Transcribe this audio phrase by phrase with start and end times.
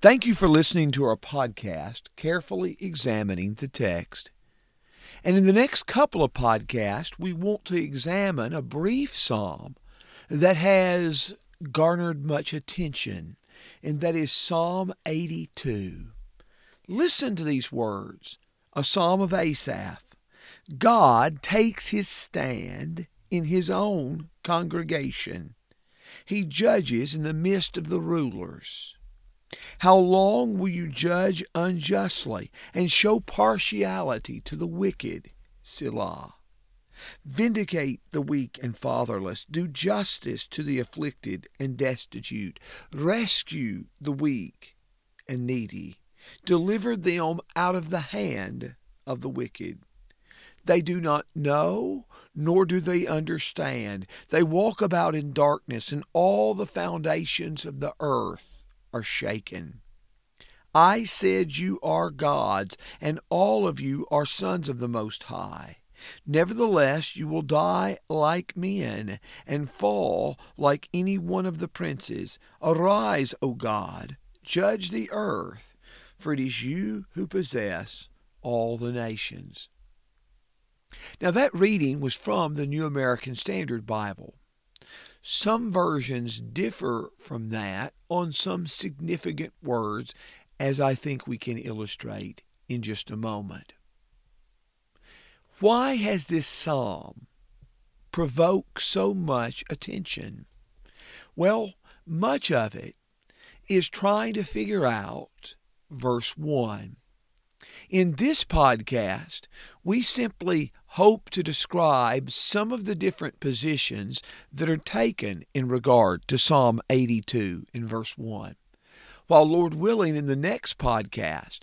[0.00, 4.30] Thank you for listening to our podcast, Carefully Examining the Text.
[5.24, 9.74] And in the next couple of podcasts, we want to examine a brief psalm
[10.30, 11.36] that has
[11.72, 13.38] garnered much attention,
[13.82, 16.10] and that is Psalm 82.
[16.86, 18.38] Listen to these words
[18.74, 20.04] a psalm of Asaph.
[20.78, 25.56] God takes his stand in his own congregation.
[26.24, 28.94] He judges in the midst of the rulers.
[29.78, 35.30] How long will you judge unjustly and show partiality to the wicked?
[35.62, 36.34] Selah.
[37.24, 39.46] Vindicate the weak and fatherless.
[39.50, 42.58] Do justice to the afflicted and destitute.
[42.92, 44.76] Rescue the weak
[45.28, 45.98] and needy.
[46.44, 48.74] Deliver them out of the hand
[49.06, 49.78] of the wicked.
[50.64, 54.06] They do not know, nor do they understand.
[54.28, 58.57] They walk about in darkness, and all the foundations of the earth
[58.92, 59.80] are shaken.
[60.74, 65.78] I said you are gods, and all of you are sons of the Most High.
[66.26, 72.38] Nevertheless, you will die like men, and fall like any one of the princes.
[72.62, 75.74] Arise, O God, judge the earth,
[76.16, 78.08] for it is you who possess
[78.42, 79.68] all the nations.
[81.20, 84.34] Now, that reading was from the New American Standard Bible.
[85.22, 90.14] Some versions differ from that on some significant words,
[90.60, 93.74] as I think we can illustrate in just a moment.
[95.60, 97.26] Why has this psalm
[98.12, 100.46] provoked so much attention?
[101.34, 101.74] Well,
[102.06, 102.94] much of it
[103.68, 105.54] is trying to figure out
[105.90, 106.96] verse 1.
[107.90, 109.42] In this podcast,
[109.82, 114.22] we simply hope to describe some of the different positions
[114.52, 118.56] that are taken in regard to Psalm 82 in verse 1.
[119.26, 121.60] While, Lord willing, in the next podcast,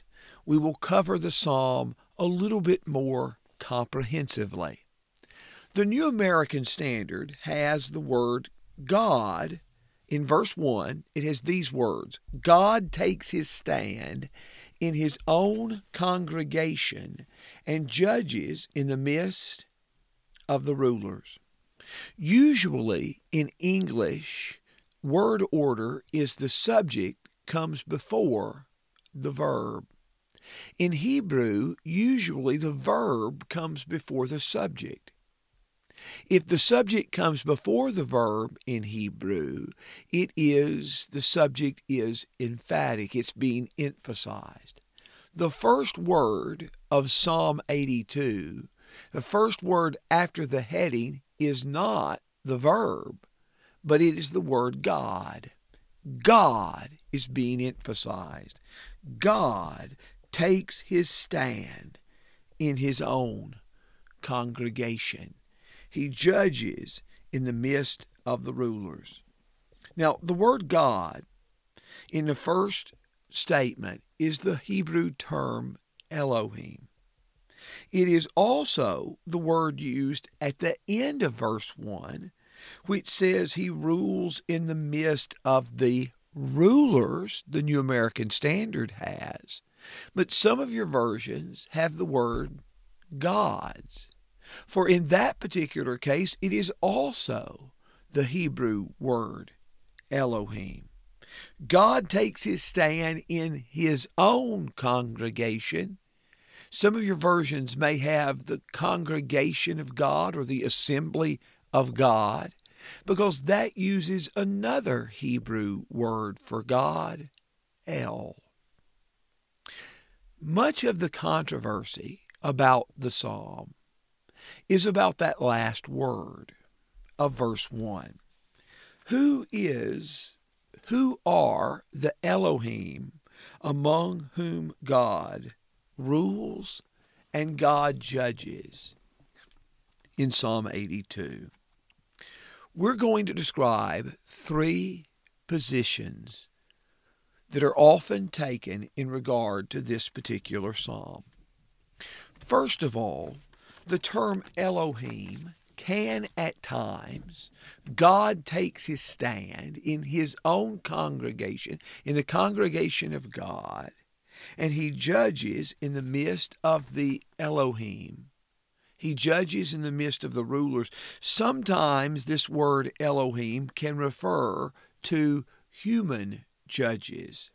[0.48, 4.80] we will cover the psalm a little bit more comprehensively.
[5.76, 8.50] The New American Standard has the word
[8.84, 9.60] God
[10.08, 11.04] in verse 1.
[11.14, 14.30] It has these words God takes his stand
[14.80, 17.26] in his own congregation
[17.66, 19.66] and judges in the midst
[20.48, 21.40] of the rulers.
[22.18, 24.60] Usually in English,
[25.04, 28.66] word order is the subject comes before
[29.14, 29.86] the verb.
[30.78, 35.12] In Hebrew, usually the verb comes before the subject.
[36.30, 39.68] If the subject comes before the verb in Hebrew,
[40.12, 44.82] it is the subject is emphatic, it's being emphasized.
[45.36, 48.68] The first word of Psalm 82,
[49.12, 53.26] the first word after the heading is not the verb,
[53.84, 55.52] but it is the word God.
[56.24, 58.60] God is being emphasized.
[59.20, 59.98] God
[60.32, 61.98] takes his stand
[62.60, 63.56] in his own
[64.22, 65.36] congregation.
[65.96, 67.02] He judges
[67.32, 69.22] in the midst of the rulers.
[69.96, 71.24] Now, the word God
[72.12, 72.96] in the first
[73.30, 75.78] statement is the Hebrew term
[76.12, 76.90] Elohim.
[77.94, 82.34] It is also the word used at the end of verse 1,
[82.88, 89.62] which says he rules in the midst of the rulers, the New American Standard has.
[90.14, 92.60] But some of your versions have the word
[93.18, 94.10] gods.
[94.68, 97.72] For in that particular case, it is also
[98.12, 99.52] the Hebrew word
[100.12, 100.90] Elohim.
[101.68, 105.98] God takes his stand in his own congregation.
[106.70, 111.40] Some of your versions may have the congregation of God or the assembly
[111.74, 112.54] of God
[113.06, 117.30] because that uses another Hebrew word for God,
[117.88, 118.36] El.
[120.42, 123.74] Much of the controversy about the psalm
[124.68, 126.54] is about that last word
[127.18, 128.20] of verse 1.
[129.08, 130.38] Who is
[130.88, 133.14] who are the Elohim
[133.62, 135.54] among whom God
[135.98, 136.82] rules
[137.34, 138.96] and God judges
[140.18, 141.50] in Psalm 82.
[142.74, 145.06] We're going to describe three
[145.48, 146.48] positions
[147.50, 151.24] that are often taken in regard to this particular psalm.
[152.38, 153.38] First of all,
[153.86, 157.52] the term Elohim can at times
[157.96, 163.92] God takes his stand in his own congregation, in the congregation of God,
[164.58, 168.28] and he judges in the midst of the Elohim.
[168.98, 170.90] He judges in the midst of the rulers.
[171.20, 174.72] Sometimes this word Elohim can refer
[175.04, 177.52] to human judges.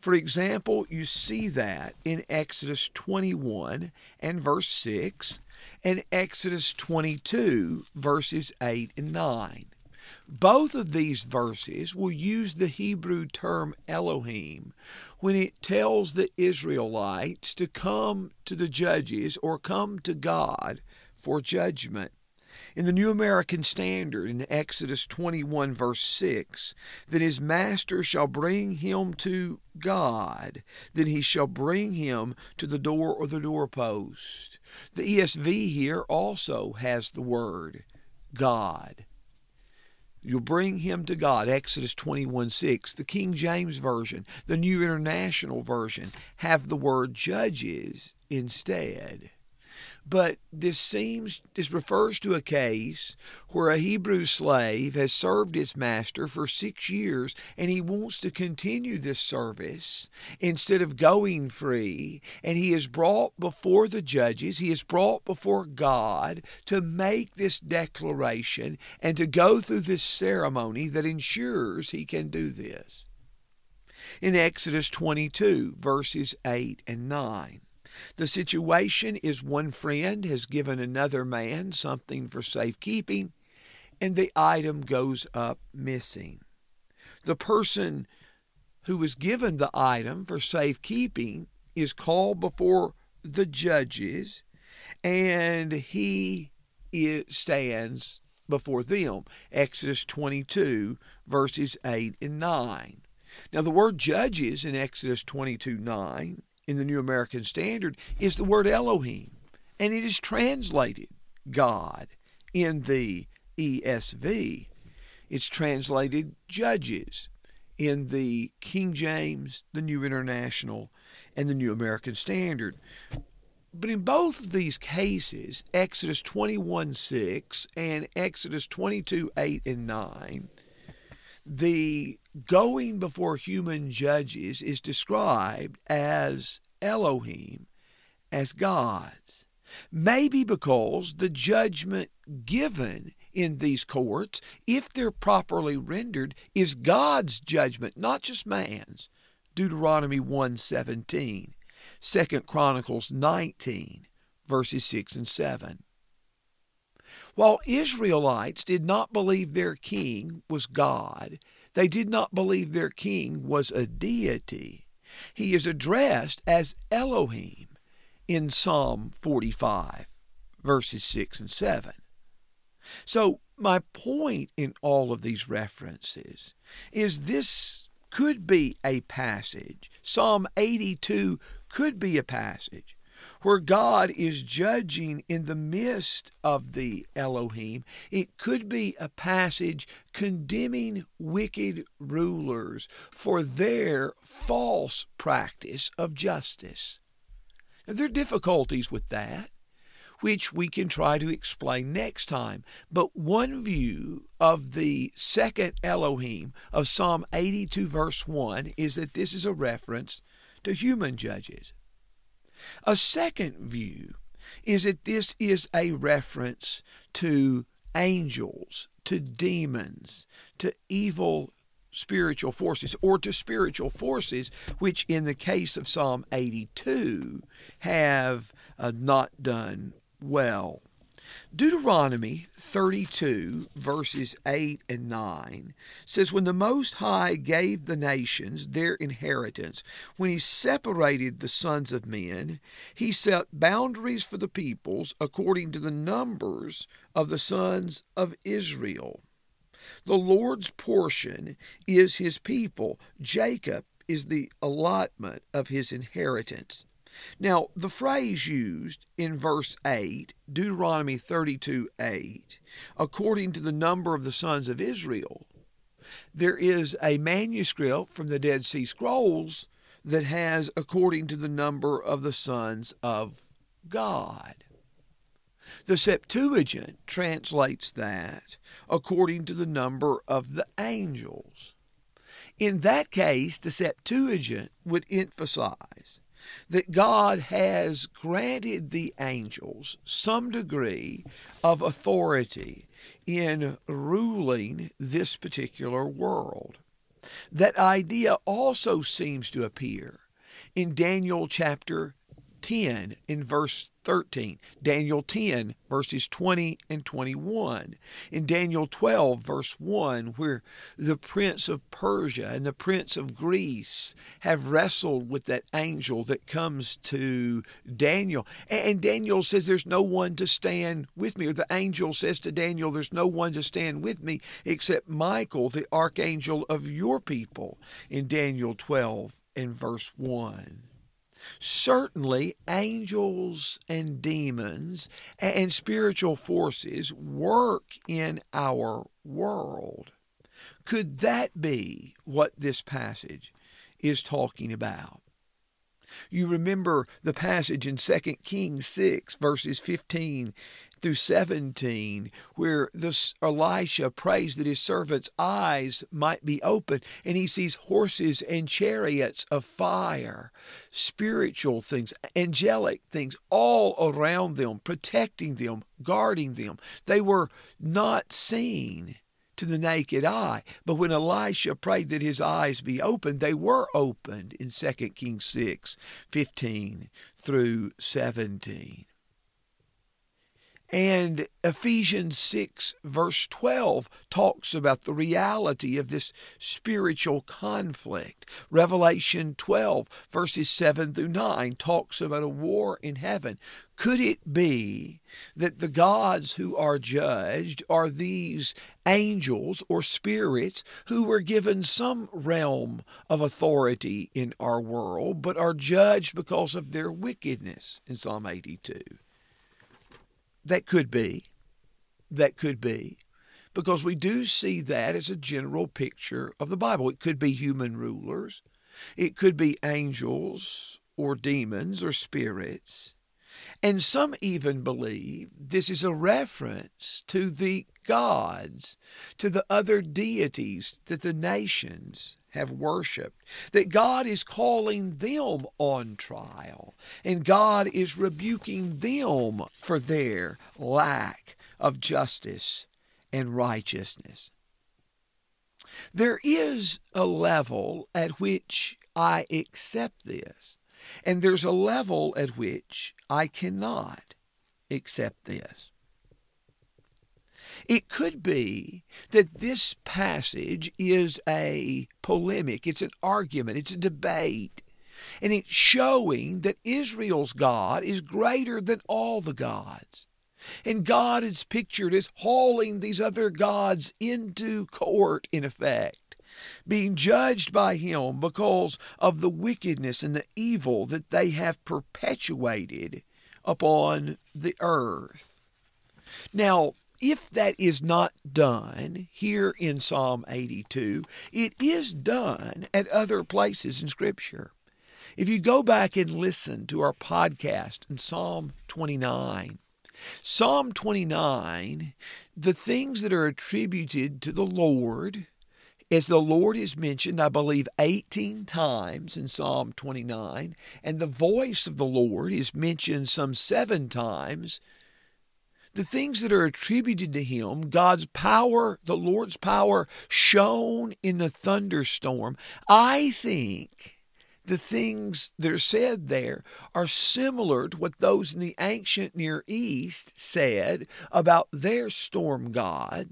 [0.00, 5.40] For example, you see that in Exodus 21 and verse 6
[5.82, 9.66] and Exodus 22 verses 8 and 9.
[10.28, 14.72] Both of these verses will use the Hebrew term Elohim
[15.20, 20.80] when it tells the Israelites to come to the judges or come to God
[21.16, 22.12] for judgment.
[22.78, 26.76] In the New American Standard, in Exodus 21, verse 6,
[27.08, 30.62] that his master shall bring him to God,
[30.94, 34.60] then he shall bring him to the door or the doorpost.
[34.94, 37.82] The ESV here also has the word
[38.32, 39.06] God.
[40.22, 42.94] You'll bring him to God, Exodus 21 6.
[42.94, 49.30] The King James Version, the New International Version, have the word judges instead.
[50.08, 53.14] But this seems this refers to a case
[53.48, 58.30] where a Hebrew slave has served his master for six years and he wants to
[58.30, 60.08] continue this service
[60.40, 62.22] instead of going free.
[62.42, 67.60] And he is brought before the judges, he is brought before God to make this
[67.60, 73.04] declaration and to go through this ceremony that ensures he can do this.
[74.22, 77.60] In Exodus 22, verses 8 and 9.
[78.16, 83.32] The situation is one friend has given another man something for safekeeping,
[84.00, 86.40] and the item goes up missing.
[87.24, 88.06] The person
[88.82, 94.42] who was given the item for safekeeping is called before the judges,
[95.02, 96.50] and he
[97.28, 99.24] stands before them.
[99.52, 100.96] Exodus 22,
[101.26, 103.02] verses 8 and 9.
[103.52, 108.44] Now, the word judges in Exodus 22 9 in the New American Standard is the
[108.44, 109.30] word Elohim,
[109.80, 111.08] and it is translated
[111.50, 112.08] God
[112.52, 113.26] in the
[113.56, 114.66] ESV.
[115.30, 117.30] It's translated judges
[117.78, 120.90] in the King James, the New International,
[121.34, 122.76] and the New American Standard.
[123.72, 130.48] But in both of these cases, Exodus 21 6 and Exodus 22 8 and 9,
[131.48, 137.66] the going before human judges is described as Elohim,
[138.30, 139.46] as God's.
[139.90, 142.10] Maybe because the judgment
[142.44, 149.08] given in these courts, if they're properly rendered, is God's judgment, not just man's.
[149.54, 151.54] Deuteronomy 1:17,
[152.00, 154.06] 2 Chronicles 19,
[154.46, 155.82] verses 6 and 7.
[157.34, 161.38] While Israelites did not believe their king was God,
[161.74, 164.86] they did not believe their king was a deity.
[165.34, 167.68] He is addressed as Elohim
[168.26, 170.06] in Psalm 45,
[170.62, 171.92] verses 6 and 7.
[173.04, 176.54] So, my point in all of these references
[176.92, 179.90] is this could be a passage.
[180.02, 181.38] Psalm 82
[181.68, 182.97] could be a passage
[183.42, 187.84] where God is judging in the midst of the Elohim.
[188.10, 197.00] It could be a passage condemning wicked rulers for their false practice of justice.
[197.86, 199.50] Now, there are difficulties with that,
[200.20, 202.64] which we can try to explain next time.
[202.90, 209.32] But one view of the second Elohim of Psalm 82, verse 1, is that this
[209.32, 210.20] is a reference
[210.64, 211.72] to human judges.
[212.84, 214.14] A second view
[214.64, 216.82] is that this is a reference
[217.14, 220.26] to angels, to demons,
[220.58, 221.50] to evil
[221.90, 227.42] spiritual forces, or to spiritual forces, which in the case of Psalm 82
[227.80, 230.82] have uh, not done well.
[231.54, 238.94] Deuteronomy 32, verses 8 and 9 says, When the Most High gave the nations their
[238.94, 239.82] inheritance,
[240.16, 242.60] when he separated the sons of men,
[242.94, 249.20] he set boundaries for the peoples according to the numbers of the sons of Israel.
[250.04, 251.56] The Lord's portion
[251.86, 256.84] is his people, Jacob is the allotment of his inheritance.
[257.40, 262.58] Now, the phrase used in verse 8, Deuteronomy 32 8,
[262.96, 265.46] according to the number of the sons of Israel,
[266.34, 269.66] there is a manuscript from the Dead Sea Scrolls
[270.04, 273.42] that has according to the number of the sons of
[273.88, 274.64] God.
[275.86, 278.56] The Septuagint translates that
[278.88, 281.74] according to the number of the angels.
[282.58, 286.20] In that case, the Septuagint would emphasize
[286.70, 291.24] that God has granted the angels some degree
[291.62, 292.86] of authority
[293.26, 296.78] in ruling this particular world.
[297.52, 300.20] That idea also seems to appear
[300.74, 302.14] in Daniel chapter
[302.60, 307.96] 10 in verse 13, Daniel 10 verses 20 and 21,
[308.32, 310.62] in Daniel 12 verse 1 where
[310.96, 316.46] the prince of Persia and the prince of Greece have wrestled with that angel that
[316.46, 317.62] comes to
[317.96, 318.46] Daniel.
[318.70, 321.46] And Daniel says there's no one to stand with me.
[321.46, 325.68] Or the angel says to Daniel there's no one to stand with me except Michael
[325.68, 327.78] the archangel of your people.
[328.08, 330.87] In Daniel 12 and verse 1
[331.58, 340.12] certainly angels and demons and spiritual forces work in our world.
[340.84, 343.52] Could that be what this passage
[344.00, 345.20] is talking about?
[346.30, 350.54] You remember the passage in 2 Kings 6, verses 15
[351.00, 357.46] through 17, where this Elisha prays that his servant's eyes might be opened, and he
[357.46, 360.52] sees horses and chariots of fire,
[360.90, 366.78] spiritual things, angelic things all around them, protecting them, guarding them.
[367.06, 367.48] They were
[367.80, 369.16] not seen
[369.58, 370.62] to the naked eye.
[370.86, 375.44] But when Elisha prayed that his eyes be opened, they were opened in 2 Kings
[375.44, 375.96] 6
[376.30, 379.04] 15 through 17.
[380.90, 388.46] And Ephesians 6, verse 12, talks about the reality of this spiritual conflict.
[388.70, 393.58] Revelation 12, verses 7 through 9, talks about a war in heaven.
[393.96, 395.20] Could it be
[395.54, 402.30] that the gods who are judged are these angels or spirits who were given some
[402.32, 408.46] realm of authority in our world, but are judged because of their wickedness in Psalm
[408.46, 409.00] 82?
[410.64, 411.46] That could be.
[412.30, 413.18] That could be.
[413.74, 417.08] Because we do see that as a general picture of the Bible.
[417.08, 418.62] It could be human rulers,
[419.16, 423.14] it could be angels or demons or spirits.
[423.82, 428.96] And some even believe this is a reference to the gods,
[429.38, 433.42] to the other deities that the nations have worshiped,
[433.72, 436.94] that God is calling them on trial,
[437.24, 442.86] and God is rebuking them for their lack of justice
[443.32, 444.50] and righteousness.
[446.12, 450.77] There is a level at which I accept this,
[451.24, 454.34] and there's a level at which I cannot
[454.90, 455.90] accept this.
[457.86, 464.82] It could be that this passage is a polemic, it's an argument, it's a debate,
[465.40, 470.26] and it's showing that Israel's God is greater than all the gods.
[470.84, 476.27] And God is pictured as hauling these other gods into court, in effect,
[476.86, 483.22] being judged by Him because of the wickedness and the evil that they have perpetuated
[483.64, 485.60] upon the earth.
[486.52, 493.42] Now, if that is not done here in Psalm 82, it is done at other
[493.42, 494.72] places in Scripture.
[495.36, 499.78] If you go back and listen to our podcast in Psalm 29,
[500.42, 502.14] Psalm 29,
[502.56, 505.46] the things that are attributed to the Lord,
[506.10, 510.74] as the Lord is mentioned, I believe, 18 times in Psalm 29,
[511.04, 514.80] and the voice of the Lord is mentioned some seven times
[515.94, 521.48] the things that are attributed to him, God's power, the Lord's power shown in the
[521.48, 522.56] thunderstorm,
[522.88, 524.18] I think
[524.64, 526.62] the things that are said there
[526.94, 533.30] are similar to what those in the ancient Near East said about their storm god,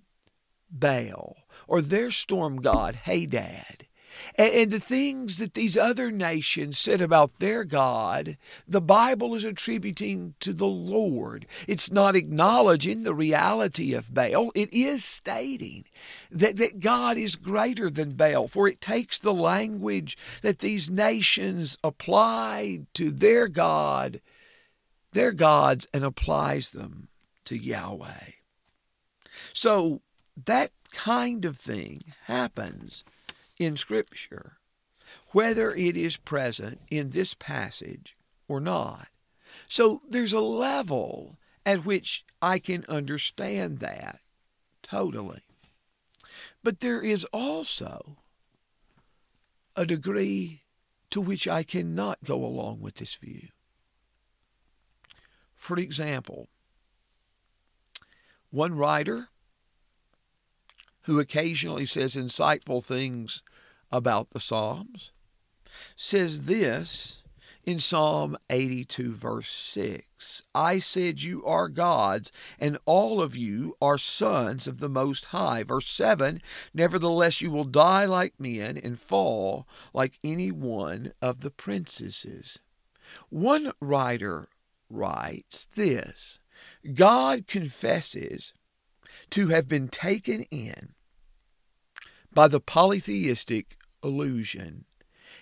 [0.71, 3.87] Baal, or their storm god, Hadad.
[4.37, 9.45] And, and the things that these other nations said about their God, the Bible is
[9.45, 11.47] attributing to the Lord.
[11.67, 15.85] It's not acknowledging the reality of Baal, it is stating
[16.31, 21.77] that, that God is greater than Baal, for it takes the language that these nations
[21.85, 24.21] applied to their God,
[25.13, 27.09] their gods, and applies them
[27.45, 28.33] to Yahweh.
[29.53, 30.03] So
[30.45, 33.05] that kind of thing happens
[33.59, 34.59] in Scripture,
[35.33, 38.17] whether it is present in this passage
[38.49, 39.09] or not.
[39.69, 44.21] So there's a level at which I can understand that
[44.83, 45.43] totally.
[46.63, 48.19] But there is also
[49.75, 50.63] a degree
[51.11, 53.49] to which I cannot go along with this view.
[55.55, 56.49] For example,
[58.51, 59.29] one writer
[61.07, 63.43] who occasionally says insightful things
[63.91, 65.13] about the Psalms,
[65.95, 67.23] says this
[67.65, 73.99] in Psalm 82, verse 6 I said, You are gods, and all of you are
[73.99, 75.63] sons of the Most High.
[75.63, 76.41] Verse 7
[76.75, 82.61] Nevertheless, you will die like men and fall like any one of the princesses.
[83.31, 84.49] One writer
[84.89, 86.39] writes this
[86.95, 88.55] God confesses
[89.31, 90.95] to have been taken in
[92.37, 94.85] by the polytheistic illusion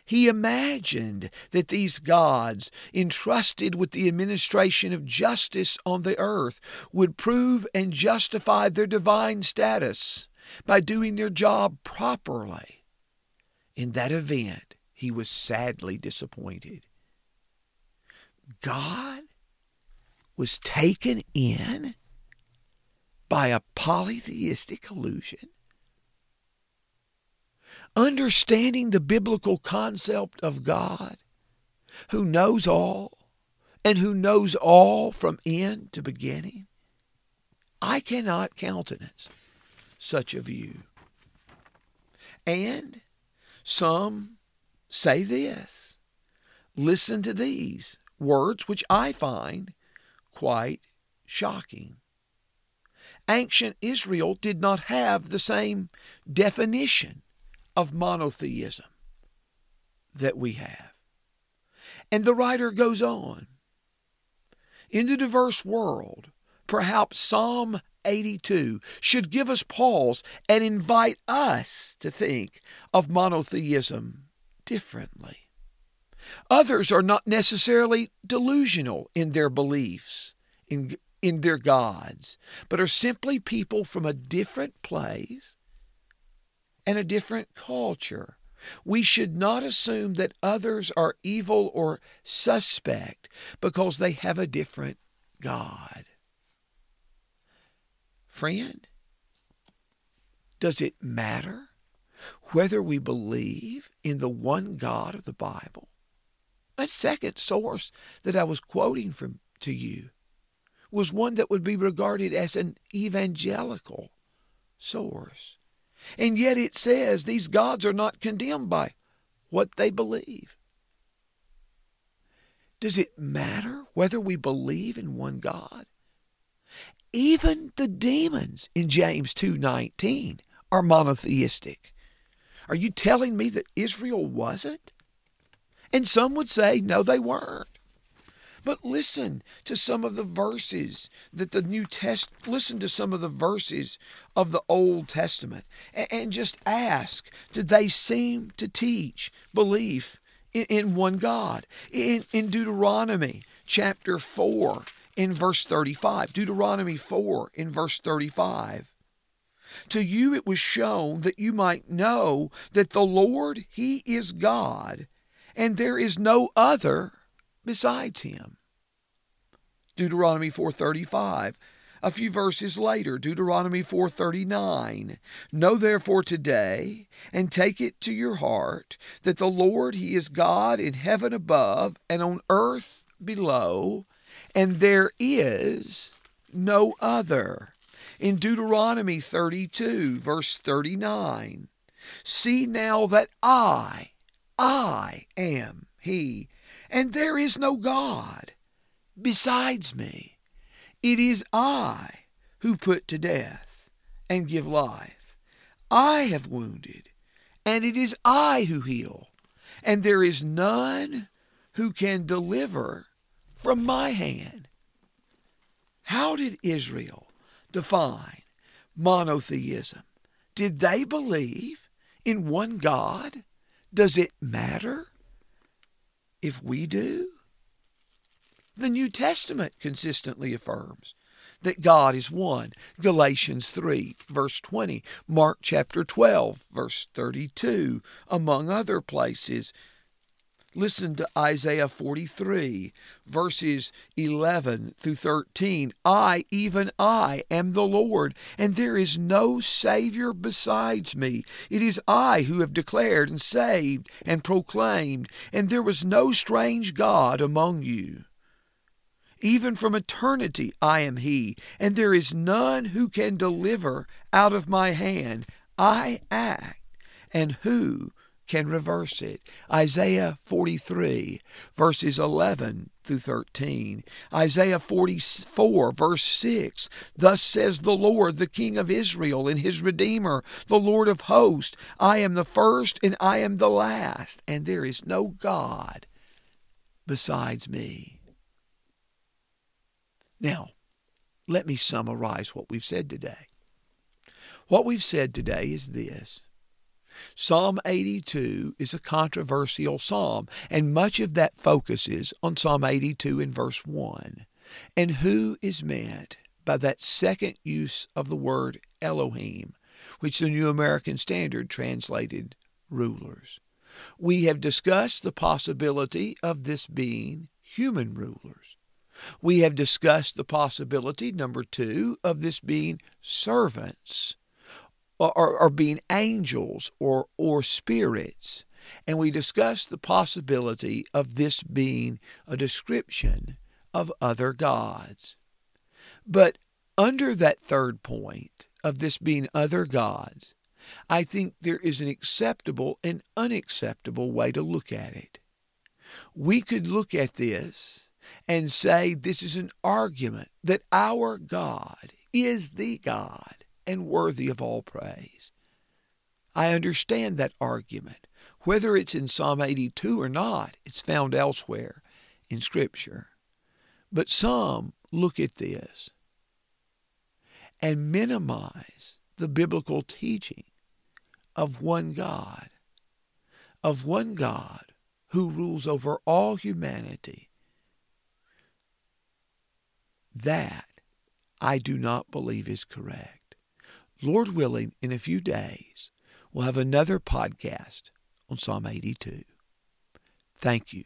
[0.05, 6.61] he imagined that these gods, entrusted with the administration of justice on the earth,
[6.93, 10.29] would prove and justify their divine status
[10.67, 12.85] by doing their job properly.
[13.75, 16.85] In that event, he was sadly disappointed.
[18.61, 19.23] God
[20.37, 21.95] was taken in
[23.31, 25.49] by a polytheistic illusion
[27.97, 31.17] understanding the biblical concept of God
[32.11, 33.19] who knows all
[33.85, 36.67] and who knows all from end to beginning,
[37.81, 39.29] I cannot countenance
[39.99, 40.81] such a view.
[42.47, 43.01] And
[43.63, 44.37] some
[44.89, 45.97] say this.
[46.77, 49.73] Listen to these words, which I find
[50.35, 50.81] quite
[51.25, 51.97] shocking.
[53.29, 55.89] Ancient Israel did not have the same
[56.31, 57.23] definition
[57.77, 58.87] of monotheism
[60.15, 60.93] that we have.
[62.11, 63.49] And the writer goes on.
[64.91, 66.31] In the diverse world,
[66.67, 72.61] perhaps Psalm 82 should give us pause and invite us to think
[72.93, 74.25] of monotheism
[74.65, 75.49] differently.
[76.51, 80.35] Others are not necessarily delusional in their beliefs,
[80.69, 82.39] in, in their gods,
[82.69, 85.57] but are simply people from a different place
[86.87, 88.37] and a different culture.
[88.85, 93.29] We should not assume that others are evil or suspect
[93.61, 94.99] because they have a different
[95.41, 96.07] God.
[98.27, 98.87] Friend,
[100.61, 101.69] does it matter
[102.53, 105.89] whether we believe in the one God of the Bible?
[106.77, 107.93] That second source
[108.23, 110.11] that I was quoting from to you
[110.91, 114.11] was one that would be regarded as an evangelical
[114.79, 115.59] source.
[116.19, 118.93] And yet it says these gods are not condemned by
[119.51, 120.57] what they believe.
[122.81, 125.87] Does it matter whether we believe in one God?
[127.13, 130.41] Even the demons in James 2:19
[130.71, 131.95] are monotheistic.
[132.69, 134.93] Are you telling me that Israel wasn't?
[135.93, 137.74] And some would say no they weren't.
[138.65, 143.21] But listen to some of the verses that the New Test listen to some of
[143.21, 143.99] the verses
[144.35, 150.19] of the Old Testament and, and just ask, did they seem to teach belief
[150.53, 151.67] in, in one God?
[151.93, 154.85] In, in Deuteronomy chapter 4
[155.17, 158.95] in verse 35, Deuteronomy 4 in verse 35.
[159.91, 165.09] To you it was shown that you might know that the Lord, He is God,
[165.57, 167.13] and there is no other
[167.65, 168.57] besides him.
[169.97, 171.57] Deuteronomy 4:35
[172.05, 175.17] a few verses later, Deuteronomy 4:39,
[175.51, 180.81] Know therefore today and take it to your heart that the Lord he is God
[180.81, 184.05] in heaven above and on earth below,
[184.55, 186.13] and there is
[186.53, 187.73] no other.
[188.21, 191.69] In Deuteronomy 32 verse 39,
[192.23, 194.11] See now that I,
[194.59, 196.49] I am he,
[196.95, 198.53] and there is no God
[199.21, 200.39] besides me.
[201.03, 202.21] It is I
[202.61, 203.89] who put to death
[204.31, 205.37] and give life.
[205.91, 207.11] I have wounded,
[207.67, 209.27] and it is I who heal,
[209.83, 211.29] and there is none
[211.73, 213.07] who can deliver
[213.57, 214.69] from my hand.
[216.05, 217.27] How did Israel
[217.73, 218.43] define
[218.97, 220.05] monotheism?
[220.55, 221.89] Did they believe
[222.25, 223.43] in one God?
[223.93, 225.09] Does it matter
[226.45, 227.31] if we do?
[228.77, 231.15] The New Testament consistently affirms
[231.63, 232.75] that God is one.
[233.01, 239.73] Galatians 3, verse 20, Mark chapter 12, verse 32, among other places.
[240.77, 242.93] Listen to Isaiah 43,
[243.27, 245.95] verses 11 through 13.
[246.05, 251.45] I, even I, am the Lord, and there is no Savior besides me.
[251.71, 256.95] It is I who have declared and saved and proclaimed, and there was no strange
[256.95, 258.25] God among you.
[259.41, 264.69] Even from eternity I am He, and there is none who can deliver out of
[264.69, 265.47] my hand.
[265.79, 266.83] I act,
[267.33, 268.11] and who
[268.47, 269.41] can reverse it.
[269.73, 271.41] Isaiah 43,
[271.75, 274.05] verses 11 through 13.
[274.33, 276.89] Isaiah 44, verse 6.
[277.17, 281.77] Thus says the Lord, the King of Israel and his Redeemer, the Lord of hosts
[282.01, 286.07] I am the first and I am the last, and there is no God
[287.07, 288.21] besides me.
[290.41, 290.71] Now,
[291.47, 293.47] let me summarize what we've said today.
[294.69, 296.41] What we've said today is this
[297.35, 303.51] Psalm 82 is a controversial psalm, and much of that focuses on Psalm 82 in
[303.53, 304.47] verse 1.
[304.97, 309.75] And who is meant by that second use of the word Elohim,
[310.21, 312.57] which the New American Standard translated
[312.91, 313.61] rulers?
[314.19, 318.77] We have discussed the possibility of this being human rulers.
[319.41, 324.37] We have discussed the possibility, number two, of this being servants
[325.19, 328.65] or, or being angels or, or spirits.
[329.07, 333.57] And we discussed the possibility of this being a description
[333.93, 335.37] of other gods.
[336.27, 336.59] But
[336.99, 340.55] under that third point of this being other gods,
[341.09, 345.39] I think there is an acceptable and unacceptable way to look at it.
[346.35, 348.11] We could look at this
[348.47, 354.63] and say this is an argument that our God is the God and worthy of
[354.63, 355.53] all praise.
[356.55, 358.27] I understand that argument.
[358.61, 362.03] Whether it's in Psalm 82 or not, it's found elsewhere
[362.49, 363.29] in Scripture.
[364.13, 366.11] But some look at this
[367.83, 370.65] and minimize the biblical teaching
[371.57, 372.71] of one God,
[373.83, 374.93] of one God
[375.29, 377.51] who rules over all humanity.
[380.35, 380.87] That
[381.61, 383.44] I do not believe is correct.
[384.23, 386.11] Lord willing, in a few days,
[386.53, 388.11] we'll have another podcast
[388.49, 389.45] on Psalm 82.
[390.57, 391.05] Thank you.